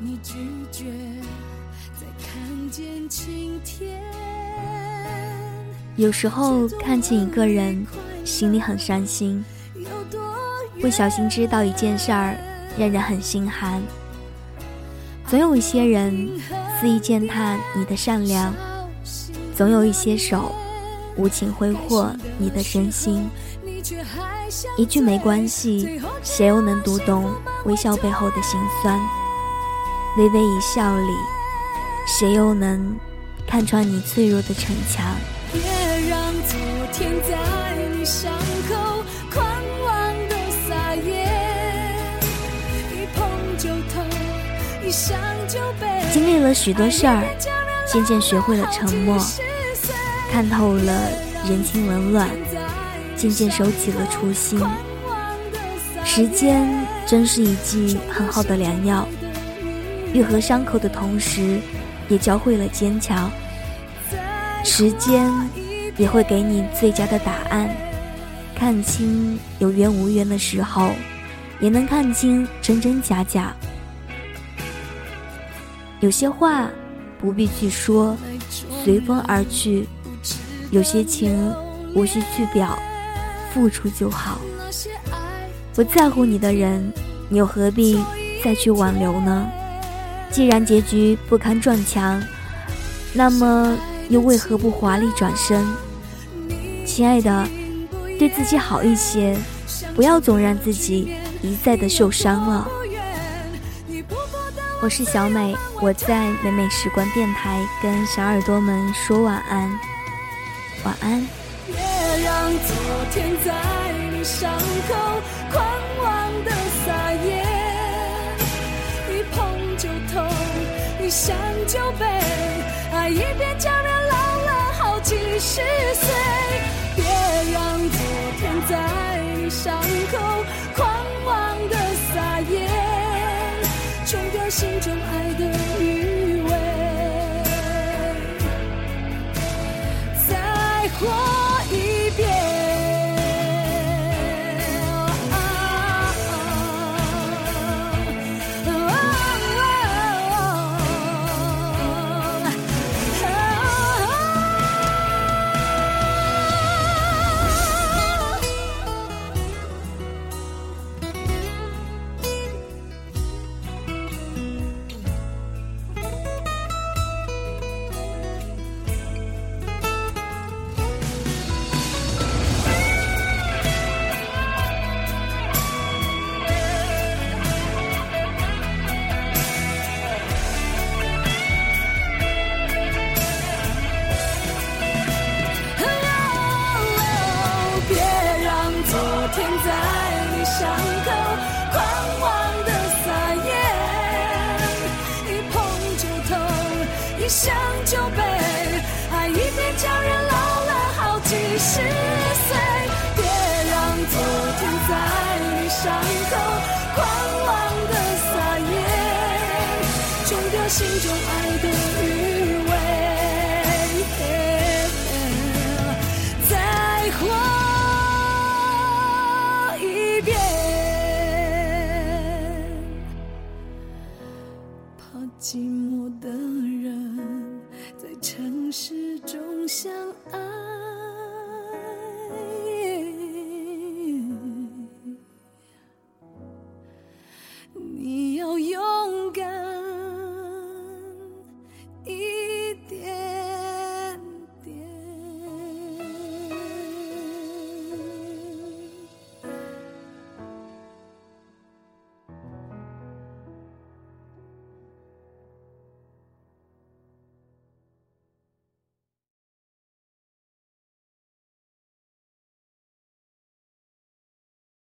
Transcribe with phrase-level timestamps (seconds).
[0.00, 0.34] 你拒
[0.72, 0.84] 绝
[1.98, 4.00] 再看见晴天。
[5.96, 7.86] 有时候看见一个人，
[8.24, 9.44] 心里很伤心，
[10.80, 12.36] 不小心知道一件事儿，
[12.76, 13.80] 让人很心寒。
[15.28, 16.28] 总有一些人
[16.80, 18.52] 肆意践踏你的善良，
[19.56, 20.52] 总有一些手
[21.16, 23.28] 无情挥霍你的真心。
[24.76, 27.32] 一句没关系，谁又能读懂
[27.64, 29.00] 微笑背后的辛酸？
[30.16, 31.12] 微微一笑里，
[32.06, 32.96] 谁又能
[33.48, 35.04] 看穿你脆弱的逞强？
[35.52, 35.60] 别
[36.08, 36.56] 让昨
[36.92, 37.36] 天在
[37.98, 38.32] 你伤
[38.68, 39.44] 口狂
[39.82, 40.36] 妄的
[40.68, 41.26] 撒野，
[42.92, 43.28] 一碰
[43.58, 44.06] 就痛，
[44.86, 45.18] 一想
[45.48, 45.88] 就悲。
[46.12, 47.24] 经历了许多事儿，
[47.84, 49.18] 渐渐学会了沉默，
[50.30, 51.10] 看透了
[51.48, 52.30] 人情冷暖，
[53.16, 54.64] 渐渐收起了初心。
[56.04, 56.68] 时间
[57.04, 59.08] 真是一剂很好的良药，
[60.14, 61.60] 愈合伤口的同时，
[62.08, 63.30] 也教会了坚强。
[64.64, 65.30] 时间
[65.98, 67.68] 也会给你最佳的答案，
[68.54, 70.92] 看清有缘无缘的时候，
[71.60, 73.52] 也能看清真真假假。
[75.98, 76.70] 有些话
[77.18, 78.16] 不必去说，
[78.84, 79.84] 随风而去；
[80.70, 81.52] 有些情
[81.92, 82.78] 无需去表，
[83.52, 84.38] 付出就好。
[85.74, 86.92] 不在乎你的人，
[87.28, 88.00] 你又何必
[88.44, 89.50] 再去挽留呢？
[90.34, 92.20] 既然结局不堪撞墙，
[93.12, 93.78] 那么。
[94.10, 95.66] 又为何不华丽转身？
[96.84, 97.48] 亲爱的，
[98.18, 99.34] 对自己好一些，
[99.94, 102.68] 不要总让自己一再的受伤了。
[104.82, 109.70] 我是小美，我在美美时光电台跟小耳朵们说晚安，
[110.84, 111.26] 晚安。
[111.66, 111.76] 别
[112.22, 112.76] 让昨
[113.10, 113.54] 天在
[114.12, 114.52] 你伤
[114.86, 114.94] 口
[121.14, 121.36] 一想
[121.68, 122.04] 就悲，
[122.92, 124.98] 爱一遍叫人老了好。
[124.98, 125.60] 几十
[125.94, 126.12] 岁，
[126.96, 127.04] 别
[127.52, 128.00] 让昨
[128.40, 128.72] 天在
[129.36, 129.80] 你伤
[130.10, 130.18] 口
[130.74, 131.76] 狂妄的
[132.12, 132.68] 撒野，
[134.04, 135.44] 冲掉心中爱的
[135.78, 136.50] 余味，
[140.26, 141.33] 再活
[201.64, 202.52] 好几十岁。
[203.16, 203.24] 别
[203.70, 204.16] 让昨
[204.58, 204.92] 天在
[205.40, 205.80] 你伤
[206.30, 206.32] 口
[206.94, 206.96] 狂
[207.46, 207.48] 妄
[207.88, 208.62] 的撒野，
[210.26, 211.32] 冲掉心中爱
[211.62, 211.64] 的
[212.02, 212.04] 余
[212.68, 212.70] 味。
[216.50, 216.52] 再
[217.12, 217.20] 活
[219.78, 219.82] 一
[220.22, 220.30] 遍，
[224.98, 225.02] 怕
[225.40, 225.88] 寂寞
[226.20, 226.92] 的人。
[227.96, 229.90] 在城市中相
[230.30, 230.83] 爱。